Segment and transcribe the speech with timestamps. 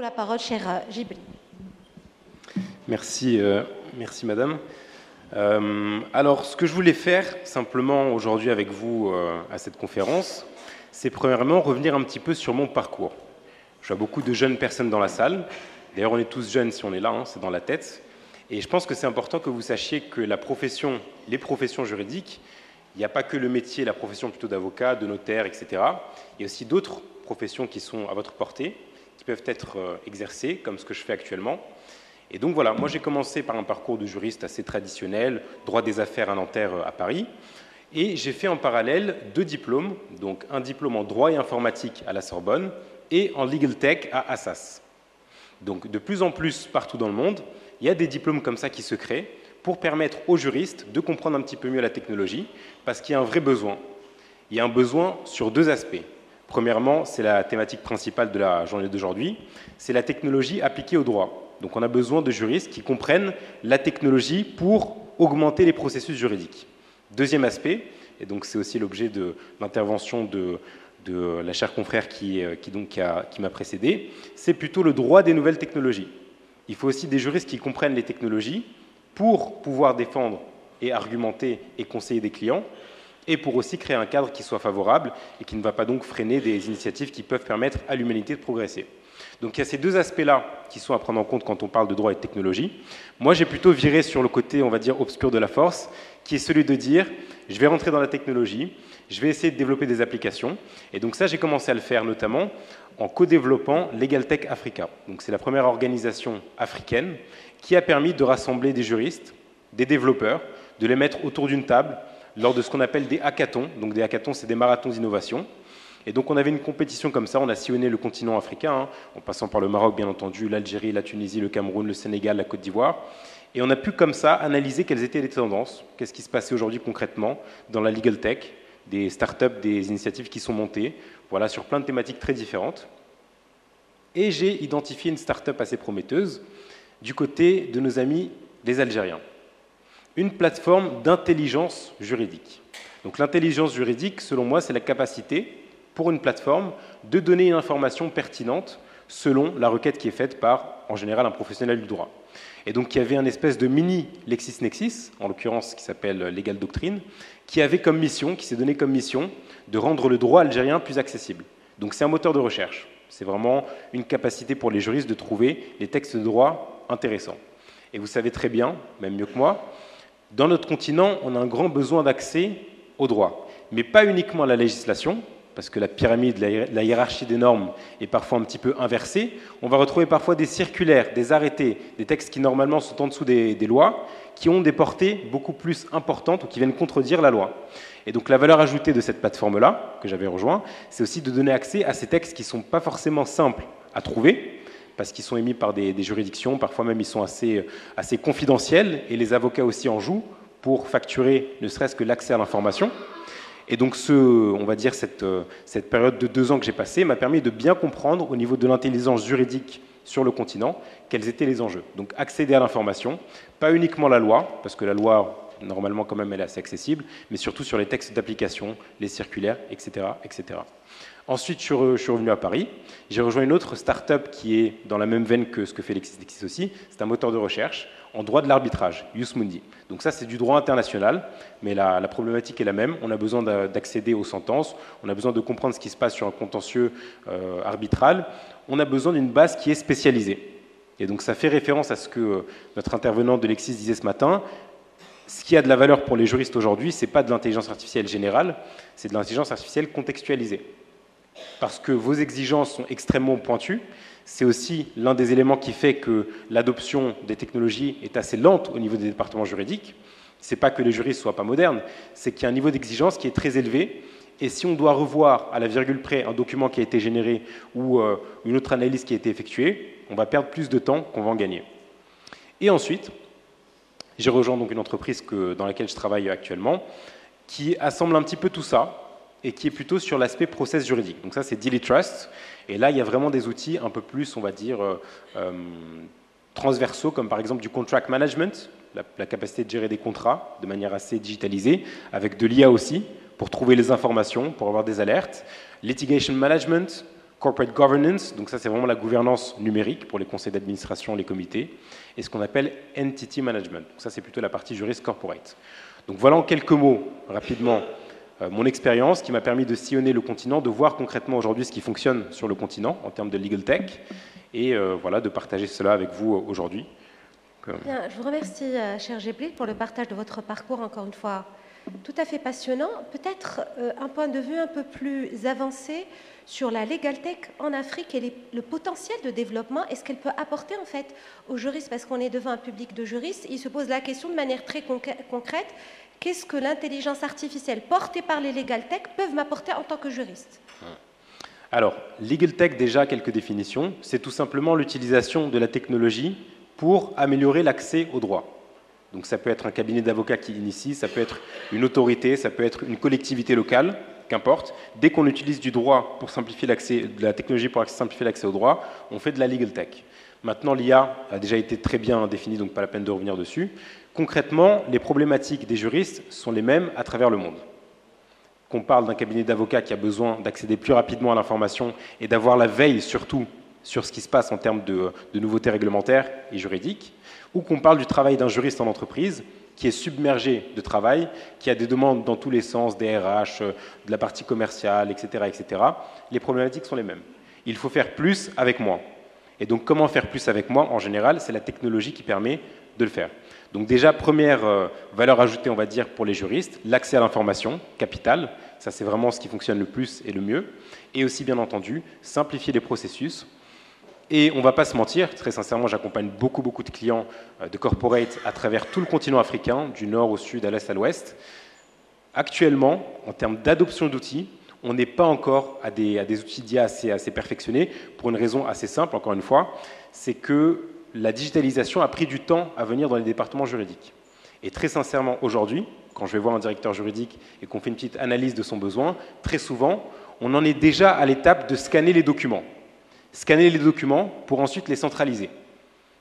[0.00, 1.18] la parole, cher euh, Gibri.
[2.88, 3.62] Merci, euh,
[3.98, 4.58] merci madame.
[5.36, 9.12] Euh, alors, ce que je voulais faire simplement aujourd'hui avec vous
[9.52, 10.46] à cette conférence,
[10.90, 13.14] c'est premièrement revenir un petit peu sur mon parcours.
[13.82, 15.44] Je vois beaucoup de jeunes personnes dans la salle.
[15.94, 18.02] D'ailleurs, on est tous jeunes si on est là, hein, c'est dans la tête.
[18.48, 22.40] Et je pense que c'est important que vous sachiez que la profession, les professions juridiques,
[22.96, 25.66] il n'y a pas que le métier, la profession plutôt d'avocat, de notaire, etc.
[26.38, 28.76] Il y a aussi d'autres professions qui sont à votre portée,
[29.20, 31.60] qui peuvent être euh, exercées, comme ce que je fais actuellement.
[32.30, 36.00] Et donc voilà, moi j'ai commencé par un parcours de juriste assez traditionnel, droit des
[36.00, 37.26] affaires à Nanterre euh, à Paris,
[37.92, 42.14] et j'ai fait en parallèle deux diplômes, donc un diplôme en droit et informatique à
[42.14, 42.70] la Sorbonne
[43.10, 44.80] et en legal tech à Assas.
[45.60, 47.42] Donc de plus en plus partout dans le monde,
[47.82, 49.28] il y a des diplômes comme ça qui se créent
[49.62, 52.46] pour permettre aux juristes de comprendre un petit peu mieux la technologie,
[52.86, 53.76] parce qu'il y a un vrai besoin.
[54.50, 56.06] Il y a un besoin sur deux aspects.
[56.50, 59.36] Premièrement, c'est la thématique principale de la journée d'aujourd'hui,
[59.78, 61.54] c'est la technologie appliquée au droit.
[61.60, 66.66] Donc on a besoin de juristes qui comprennent la technologie pour augmenter les processus juridiques.
[67.16, 67.84] Deuxième aspect,
[68.20, 70.58] et donc c'est aussi l'objet de l'intervention de,
[71.06, 76.08] la chère confrère qui, euh, qui, m'a précédé, c'est plutôt le droit des nouvelles technologies.
[76.66, 78.64] Il faut aussi des juristes qui comprennent les technologies
[79.14, 80.40] pour pouvoir défendre
[80.82, 82.64] et argumenter et conseiller des clients,
[83.26, 86.04] et pour aussi créer un cadre qui soit favorable et qui ne va pas donc
[86.04, 88.86] freiner des initiatives qui peuvent permettre à l'humanité de progresser.
[89.40, 91.68] Donc il y a ces deux aspects-là qui sont à prendre en compte quand on
[91.68, 92.82] parle de droit et de technologie.
[93.18, 95.88] Moi, j'ai plutôt viré sur le côté, on va dire, obscur de la force,
[96.24, 97.06] qui est celui de dire,
[97.48, 98.72] je vais rentrer dans la technologie,
[99.08, 100.56] je vais essayer de développer des applications.
[100.92, 102.50] Et donc ça, j'ai commencé à le faire notamment
[102.98, 104.88] en co-développant LegalTech Africa.
[105.08, 107.16] Donc c'est la première organisation africaine
[107.62, 109.34] qui a permis de rassembler des juristes,
[109.72, 110.42] des développeurs,
[110.78, 111.96] de les mettre autour d'une table
[112.36, 113.68] lors de ce qu'on appelle des hackathons.
[113.80, 115.46] Donc des hackathons, c'est des marathons d'innovation.
[116.06, 118.88] Et donc on avait une compétition comme ça, on a sillonné le continent africain, hein,
[119.16, 122.44] en passant par le Maroc bien entendu, l'Algérie, la Tunisie, le Cameroun, le Sénégal, la
[122.44, 123.04] Côte d'Ivoire.
[123.54, 126.54] Et on a pu comme ça analyser quelles étaient les tendances, qu'est-ce qui se passait
[126.54, 127.38] aujourd'hui concrètement
[127.68, 128.52] dans la legal tech,
[128.86, 130.94] des startups, des initiatives qui sont montées,
[131.28, 132.88] voilà, sur plein de thématiques très différentes.
[134.14, 136.42] Et j'ai identifié une startup assez prometteuse
[137.02, 138.30] du côté de nos amis
[138.64, 139.20] les Algériens.
[140.16, 142.60] Une plateforme d'intelligence juridique.
[143.04, 145.56] Donc l'intelligence juridique, selon moi, c'est la capacité
[145.94, 146.72] pour une plateforme
[147.04, 151.30] de donner une information pertinente selon la requête qui est faite par, en général, un
[151.30, 152.10] professionnel du droit.
[152.66, 156.58] Et donc il y avait un espèce de mini LexisNexis, en l'occurrence qui s'appelle Legal
[156.58, 157.00] Doctrine,
[157.46, 159.30] qui avait comme mission, qui s'est donné comme mission,
[159.68, 161.44] de rendre le droit algérien plus accessible.
[161.78, 162.88] Donc c'est un moteur de recherche.
[163.08, 167.36] C'est vraiment une capacité pour les juristes de trouver les textes de droit intéressant.
[167.92, 169.72] Et vous savez très bien, même mieux que moi,
[170.32, 172.52] dans notre continent, on a un grand besoin d'accès
[172.98, 175.18] au droit, mais pas uniquement à la législation,
[175.54, 177.70] parce que la pyramide, la hiérarchie des normes
[178.00, 179.32] est parfois un petit peu inversée.
[179.62, 183.24] On va retrouver parfois des circulaires, des arrêtés, des textes qui normalement sont en dessous
[183.24, 184.06] des, des lois,
[184.36, 187.52] qui ont des portées beaucoup plus importantes ou qui viennent contredire la loi.
[188.06, 191.52] Et donc la valeur ajoutée de cette plateforme-là, que j'avais rejoint, c'est aussi de donner
[191.52, 194.59] accès à ces textes qui ne sont pas forcément simples à trouver,
[195.00, 197.64] parce qu'ils sont émis par des, juridictions, parfois même ils sont assez,
[197.96, 200.22] assez confidentiels, et les avocats aussi en jouent
[200.60, 202.90] pour facturer ne serait-ce que l'accès à l'information.
[203.66, 205.24] Et donc, ce, on va dire, cette,
[205.64, 208.58] cette période de deux ans que j'ai passée m'a permis de bien comprendre au niveau
[208.58, 210.78] de l'intelligence juridique sur le continent
[211.08, 211.82] quels étaient les enjeux.
[211.96, 213.18] Donc, accéder à l'information,
[213.58, 217.06] pas uniquement la loi, parce que la loi, normalement, quand même, elle est assez accessible,
[217.30, 220.58] mais surtout sur les textes d'application, les circulaires, etc., etc.
[221.30, 222.66] Ensuite, je suis revenu à Paris.
[223.08, 225.94] J'ai rejoint une autre start-up qui est dans la même veine que ce que fait
[225.94, 226.72] LexisNexis aussi.
[226.90, 229.06] C'est un moteur de recherche en droit de l'arbitrage,
[229.36, 229.62] Mundi.
[229.88, 231.28] Donc ça, c'est du droit international,
[231.62, 232.96] mais la, problématique est la même.
[233.00, 234.74] On a besoin d'accéder aux sentences,
[235.04, 236.90] on a besoin de comprendre ce qui se passe sur un contentieux
[237.28, 238.26] euh, arbitral.
[238.68, 240.58] On a besoin d'une base qui est spécialisée.
[240.98, 244.02] Et donc ça fait référence à ce que euh, notre intervenant de Lexis disait ce
[244.02, 244.42] matin.
[245.28, 247.68] Ce qui a de la valeur pour les juristes aujourd'hui, ce n'est pas de l'intelligence
[247.68, 248.56] artificielle générale,
[248.96, 250.60] c'est de l'intelligence artificielle contextualisée
[251.58, 253.80] parce que vos exigences sont extrêmement pointues.
[254.24, 258.78] C'est aussi l'un des éléments qui fait que l'adoption des technologies est assez lente au
[258.78, 259.94] niveau des départements juridiques.
[260.40, 261.82] Ce n'est pas que les juristes ne soient pas modernes,
[262.14, 264.04] c'est qu'il y a un niveau d'exigence qui est très élevé.
[264.40, 267.42] Et si on doit revoir à la virgule près un document qui a été généré
[267.74, 268.16] ou euh,
[268.46, 271.30] une autre analyse qui a été effectuée, on va perdre plus de temps qu'on va
[271.30, 271.62] en gagner.
[272.60, 273.10] Et ensuite,
[274.18, 275.24] j'ai rejoint donc une entreprise
[275.56, 276.82] dans laquelle je travaille actuellement,
[277.46, 279.09] qui assemble un petit peu tout ça,
[279.42, 281.22] et qui est plutôt sur l'aspect process juridique.
[281.22, 282.30] Donc ça, c'est Daily Trust.
[282.68, 285.00] Et là, il y a vraiment des outils un peu plus, on va dire, euh,
[285.36, 285.52] euh,
[286.54, 290.92] transversaux, comme par exemple du contract management, la, capacité de gérer des contrats de manière
[290.92, 293.04] assez digitalisée, avec de l'IA aussi,
[293.38, 295.44] pour trouver les informations, pour avoir des alertes.
[295.82, 297.04] Litigation management,
[297.38, 301.74] corporate governance, donc ça c'est vraiment la gouvernance numérique pour les conseils d'administration, les comités,
[302.16, 303.88] et ce qu'on appelle entity management.
[303.88, 305.56] Donc ça c'est plutôt la partie juriste corporate.
[306.06, 307.80] Donc voilà en quelques mots, rapidement,
[308.48, 311.80] mon expérience qui m'a permis de sillonner le continent, de voir concrètement aujourd'hui ce qui
[311.80, 314.00] fonctionne sur le continent en termes de legal tech,
[314.54, 316.86] et euh, voilà, de partager cela avec vous euh, aujourd'hui.
[317.66, 321.44] je vous remercie, cher Géblé, pour le partage de votre parcours, encore une fois,
[322.04, 322.90] tout à fait passionnant.
[323.12, 323.62] Peut-être
[323.98, 326.06] un point de vue un peu plus avancé
[326.46, 330.30] sur la legal tech en Afrique et le potentiel de développement est ce qu'elle peut
[330.36, 331.06] apporter en fait
[331.48, 334.28] aux juristes, parce qu'on est devant un public de juristes, il se pose la question
[334.28, 335.68] de manière très concrète,
[336.18, 340.60] qu'est-ce que l'intelligence artificielle portée par les legal tech peuvent m'apporter en tant que juriste?
[341.70, 346.36] Alors, legal tech, déjà quelques définitions, c'est tout simplement l'utilisation de la technologie
[346.76, 348.59] pour améliorer l'accès au droit.
[349.12, 351.40] Donc ça peut être un cabinet d'avocats qui initie, ça peut être
[351.72, 353.98] une autorité, ça peut être une collectivité locale
[354.28, 358.46] qu'importe, dès qu'on utilise du droit pour simplifier l'accès, de la technologie pour simplifier l'accès
[358.46, 360.04] au droit, on fait de la legal tech.
[360.42, 363.70] Maintenant, l'IA a déjà été très bien définie, donc pas la peine de revenir dessus.
[364.14, 367.56] Concrètement, les problématiques des juristes sont les mêmes à travers le monde.
[368.70, 372.56] Qu'on parle d'un cabinet d'avocats qui a besoin d'accéder plus rapidement à l'information et d'avoir
[372.56, 373.44] la veille surtout
[373.82, 377.12] sur ce qui se passe en termes de, de nouveautés réglementaires et juridiques,
[377.54, 379.42] ou qu'on parle du travail d'un juriste en entreprise
[379.76, 383.62] qui est submergé de travail, qui a des demandes dans tous les sens, des RH,
[383.62, 383.72] euh,
[384.04, 385.80] de la partie commerciale, etc., etc.,
[386.30, 387.22] les problématiques sont les mêmes.
[387.64, 389.00] Il faut faire plus avec moins.
[389.58, 392.60] Et donc, comment faire plus avec moins En général, c'est la technologie qui permet
[392.98, 393.30] de le faire.
[393.72, 397.80] Donc déjà, première euh, valeur ajoutée, on va dire, pour les juristes, l'accès à l'information,
[397.96, 398.50] capital.
[398.78, 400.66] Ça, c'est vraiment ce qui fonctionne le plus et le mieux.
[401.14, 403.46] Et aussi, bien entendu, simplifier les processus
[404.30, 407.26] et on ne va pas se mentir, très sincèrement, j'accompagne beaucoup, beaucoup de clients
[407.60, 410.88] euh, de corporate à travers tout le continent africain, du nord au sud, à l'est
[410.88, 411.36] à l'ouest.
[412.34, 414.48] Actuellement, en termes d'adoption d'outils,
[414.84, 418.86] on n'est pas encore à des, outils d'IA assez, assez perfectionnés, pour une raison assez
[418.86, 419.74] simple, encore une fois,
[420.12, 424.12] c'est que la digitalisation a pris du temps à venir dans les départements juridiques.
[424.62, 425.84] Et très sincèrement, aujourd'hui,
[426.14, 428.76] quand je vais voir un directeur juridique et qu'on fait une petite analyse de son
[428.76, 430.04] besoin, très souvent,
[430.40, 432.62] on en est déjà à l'étape de scanner les documents
[433.32, 435.50] scanner les documents pour ensuite les centraliser.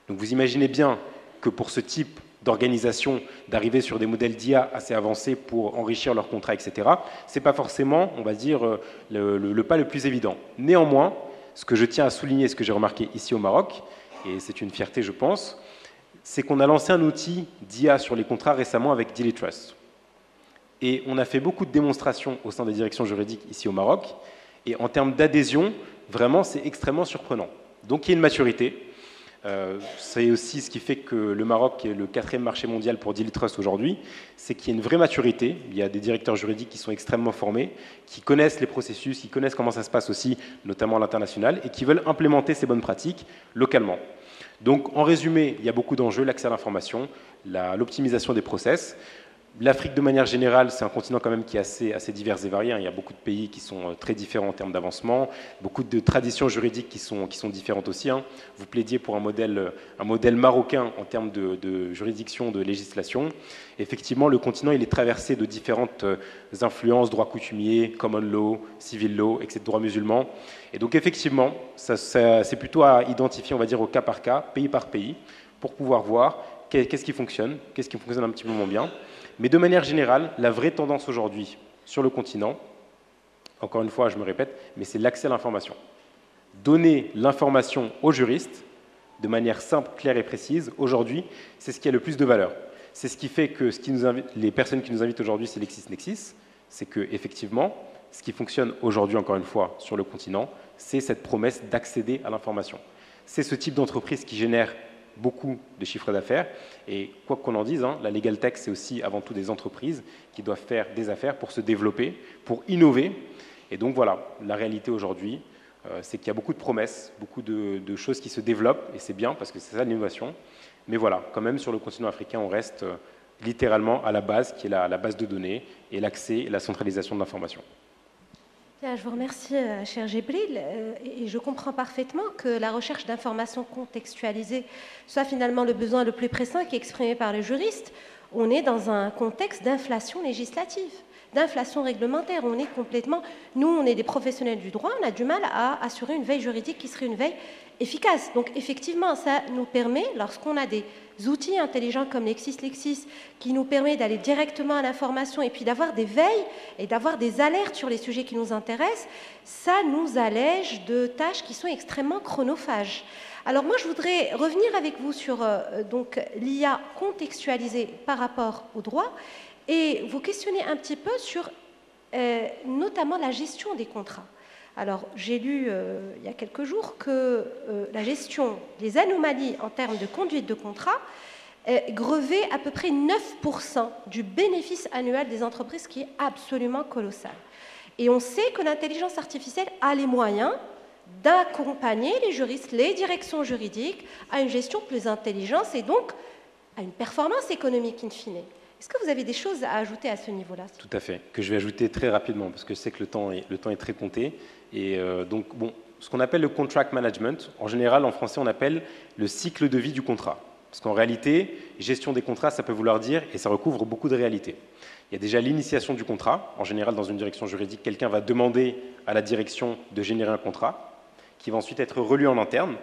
[0.07, 0.97] Donc vous imaginez bien
[1.41, 6.29] que pour ce type d'organisation, d'arriver sur des modèles d'IA assez avancés pour enrichir leurs
[6.29, 6.89] contrats, etc.,
[7.27, 8.79] ce n'est pas forcément, on va dire, euh,
[9.11, 10.37] le, pas le plus évident.
[10.57, 11.13] Néanmoins,
[11.53, 13.83] ce que je tiens à souligner, ce que j'ai remarqué ici au Maroc,
[14.25, 15.61] et c'est une fierté, je pense,
[16.23, 19.75] c'est qu'on a lancé un outil d'IA sur les contrats récemment avec Daily Trust.
[20.81, 24.15] Et on a fait beaucoup de démonstrations au sein des directions juridiques ici au Maroc.
[24.65, 25.73] Et en termes d'adhésion,
[26.09, 27.49] vraiment, c'est extrêmement surprenant.
[27.87, 28.89] Donc il y a une maturité.
[29.45, 33.13] Euh, c'est aussi ce qui fait que le Maroc est le quatrième marché mondial pour
[33.13, 33.97] Daily Trust aujourd'hui,
[34.35, 35.55] c'est qu'il y a une vraie maturité.
[35.69, 37.71] Il y a des directeurs juridiques qui sont extrêmement formés,
[38.05, 41.69] qui connaissent les processus, qui connaissent comment ça se passe aussi, notamment à l'international, et
[41.69, 43.97] qui veulent implémenter ces bonnes pratiques localement.
[44.61, 47.07] Donc, en résumé, il y a beaucoup d'enjeux l'accès à l'information,
[47.45, 48.97] l'optimisation des process.
[49.61, 52.71] L'Afrique, de manière générale, c'est un continent quand même qui est assez, divers et varié.
[52.71, 52.77] Hein.
[52.79, 55.27] Il y a beaucoup de pays qui sont euh, très différents en termes d'avancement,
[55.61, 58.09] beaucoup de traditions juridiques qui sont, différentes aussi.
[58.09, 58.23] Hein.
[58.57, 63.29] Vous plaidiez pour un modèle, un modèle marocain en termes de, juridiction, de législation.
[63.79, 66.15] Effectivement, le continent, il est traversé de différentes euh,
[66.61, 70.29] influences, droit coutumier, common law, civil law, etc., droit musulman.
[70.71, 74.69] Et donc, effectivement, c'est plutôt à identifier, on va dire, au cas par cas, pays
[74.69, 75.15] par pays,
[75.59, 76.37] pour pouvoir voir
[76.69, 78.89] qu'est-ce qui fonctionne, qu'est-ce qui fonctionne un petit peu moins bien.
[79.39, 82.59] Mais de manière générale, la vraie tendance aujourd'hui sur le continent,
[83.61, 85.75] encore une fois, je me répète, mais c'est l'accès à l'information.
[86.63, 88.63] Donner l'information aux juristes
[89.21, 91.25] de manière simple, claire et précise, aujourd'hui,
[91.57, 92.53] c'est ce qui a le plus de valeur.
[92.93, 94.01] C'est ce qui fait que ce qui nous
[94.35, 96.35] les personnes qui nous invitent aujourd'hui, c'est LexisNexis,
[96.69, 97.75] c'est que effectivement,
[98.11, 102.29] ce qui fonctionne aujourd'hui, encore une fois, sur le continent, c'est cette promesse d'accéder à
[102.29, 102.79] l'information.
[103.25, 104.73] C'est ce type d'entreprise qui génère
[105.21, 106.47] beaucoup de chiffres d'affaires.
[106.87, 110.03] Et quoi qu'on en dise, hein, la Legal Tech, c'est aussi avant tout des entreprises
[110.33, 113.11] qui doivent faire des affaires pour se développer, pour innover.
[113.71, 115.41] Et donc voilà, la réalité aujourd'hui,
[115.87, 118.99] euh, c'est qu'il y a beaucoup de promesses, beaucoup de, choses qui se développent, et
[118.99, 120.33] c'est bien parce que c'est ça l'innovation.
[120.87, 122.95] Mais voilà, quand même sur le continent africain, on reste euh,
[123.43, 126.59] littéralement à la base, qui est la, la base de données et l'accès et la
[126.59, 127.61] centralisation de l'information
[128.81, 130.57] je vous remercie, euh, cher Gébril.
[130.57, 134.63] Euh, et je comprends parfaitement que la recherche d'informations contextualisées
[135.07, 137.91] soit finalement le besoin le plus pressant qui est exprimé par les juristes.
[138.31, 140.91] On est dans un contexte d'inflation législative
[141.33, 142.41] d'inflation réglementaire.
[142.43, 143.21] On est complètement,
[143.55, 146.41] nous, on est des professionnels du droit, on a du mal à assurer une veille
[146.41, 147.35] juridique qui serait une veille
[147.79, 148.31] efficace.
[148.33, 150.83] Donc effectivement, ça nous permet, lorsqu'on a des
[151.27, 153.07] outils intelligents comme LexisLexis,
[153.39, 156.45] qui nous permet d'aller directement à l'information et puis d'avoir des veilles
[156.77, 159.07] et d'avoir des alertes sur les sujets qui nous intéressent,
[159.43, 163.05] ça nous allège de tâches qui sont extrêmement chronophages.
[163.45, 165.61] Alors moi, je voudrais revenir avec vous sur euh,
[166.35, 169.15] l'IA contextualisée par rapport au droit
[169.69, 171.49] et vous questionner un petit peu sur
[172.15, 174.25] euh, notamment la gestion des contrats.
[174.75, 179.55] Alors, j'ai lu euh, il y a quelques jours que euh, la gestion des anomalies
[179.61, 180.99] en termes de conduite de contrat
[181.91, 187.33] grevait à peu près 9% du bénéfice annuel des entreprises, qui est absolument colossal.
[187.99, 190.53] Et on sait que l'intelligence artificielle a les moyens
[191.21, 196.11] d'accompagner les juristes, les directions juridiques à une gestion plus intelligente et donc
[196.75, 198.41] à une performance économique in fine.
[198.79, 201.41] Est-ce que vous avez des choses à ajouter à ce niveau-là Tout à fait, que
[201.41, 204.33] je vais ajouter très rapidement, parce que je sais que le temps est, très compté.
[204.71, 208.47] Et euh, donc, bon, ce qu'on appelle le contract management, en général, en français, on
[208.47, 208.83] appelle
[209.17, 210.39] le cycle de vie du contrat.
[210.71, 214.15] Parce qu'en réalité, gestion des contrats, ça peut vouloir dire, et ça recouvre beaucoup de
[214.15, 214.55] réalités.
[215.11, 216.55] Il y a déjà l'initiation du contrat.
[216.57, 220.37] En général, dans une direction juridique, quelqu'un va demander à la direction de générer un
[220.37, 220.95] contrat,
[221.37, 222.75] qui va ensuite être relu en interne.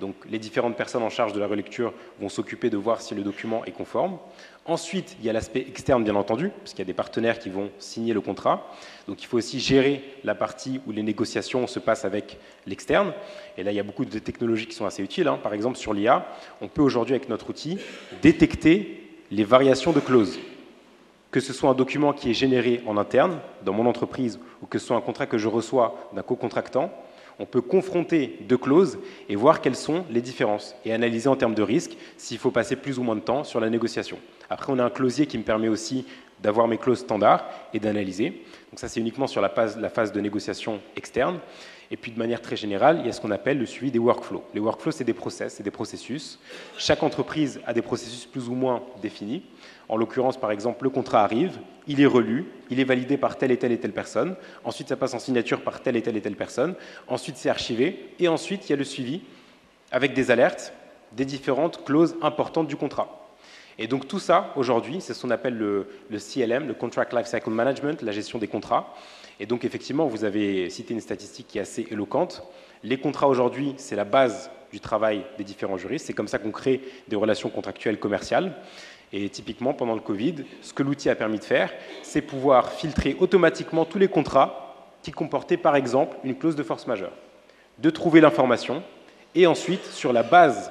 [0.00, 3.22] Donc les différentes personnes en charge de la relecture vont s'occuper de voir si le
[3.22, 4.18] document est conforme.
[4.66, 7.50] Ensuite, il y a l'aspect externe, bien entendu, parce qu'il y a des partenaires qui
[7.50, 8.66] vont signer le contrat.
[9.06, 13.12] Donc il faut aussi gérer la partie où les négociations se passent avec l'externe.
[13.58, 15.28] Et là, il y a beaucoup de technologies qui sont assez utiles.
[15.28, 15.38] Hein.
[15.42, 16.26] Par exemple, sur l'IA,
[16.60, 17.78] on peut aujourd'hui, avec notre outil,
[18.22, 20.38] détecter les variations de clauses.
[21.30, 24.78] Que ce soit un document qui est généré en interne, dans mon entreprise, ou que
[24.78, 26.90] ce soit un contrat que je reçois d'un co-contractant,
[27.38, 28.98] on peut confronter deux clauses
[29.28, 32.76] et voir quelles sont les différences et analyser en termes de risque s'il faut passer
[32.76, 34.18] plus ou moins de temps sur la négociation.
[34.50, 36.04] Après, on a un closier qui me permet aussi
[36.44, 38.30] d'avoir mes clauses standards et d'analyser.
[38.70, 41.40] Donc ça, c'est uniquement sur la phase, de négociation externe.
[41.90, 43.98] Et puis de manière très générale, il y a ce qu'on appelle le suivi des
[43.98, 44.44] workflows.
[44.54, 46.38] Les workflows, c'est des process, c'est des processus.
[46.76, 49.42] Chaque entreprise a des processus plus ou moins définis.
[49.88, 53.50] En l'occurrence, par exemple, le contrat arrive, il est relu, il est validé par telle
[53.50, 54.36] et telle et telle personne.
[54.64, 56.74] Ensuite, ça passe en signature par telle et telle et telle personne.
[57.08, 58.10] Ensuite, c'est archivé.
[58.18, 59.22] Et ensuite, il y a le suivi
[59.90, 60.72] avec des alertes
[61.12, 63.23] des différentes clauses importantes du contrat.
[63.78, 68.02] Et donc tout ça, aujourd'hui, c'est ce qu'on appelle le, CLM, le Contract Lifecycle Management,
[68.02, 68.94] la gestion des contrats.
[69.40, 72.42] Et donc effectivement, vous avez cité une statistique qui est assez éloquente.
[72.82, 76.06] Les contrats aujourd'hui, c'est la base du travail des différents juristes.
[76.06, 78.54] C'est comme ça qu'on crée des relations contractuelles commerciales.
[79.12, 83.16] Et typiquement, pendant le Covid, ce que l'outil a permis de faire, c'est pouvoir filtrer
[83.20, 87.12] automatiquement tous les contrats qui comportaient par exemple une clause de force majeure,
[87.78, 88.82] de trouver l'information
[89.34, 90.70] et ensuite, sur la base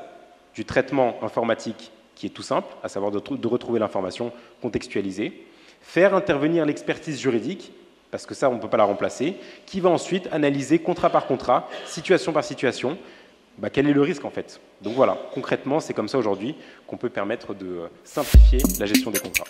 [0.56, 5.46] du traitement informatique qui est tout simple, à savoir de, retrouver l'information contextualisée,
[5.82, 7.72] faire intervenir l'expertise juridique
[8.12, 11.26] parce que ça, on ne peut pas la remplacer, qui va ensuite analyser contrat par
[11.26, 12.96] contrat, situation par situation,
[13.58, 14.62] bah, quel est le risque en fait.
[14.84, 16.56] Donc voilà, concrètement, c'est comme ça aujourd'hui
[16.86, 19.46] qu'on peut permettre de simplifier la gestion des contrats.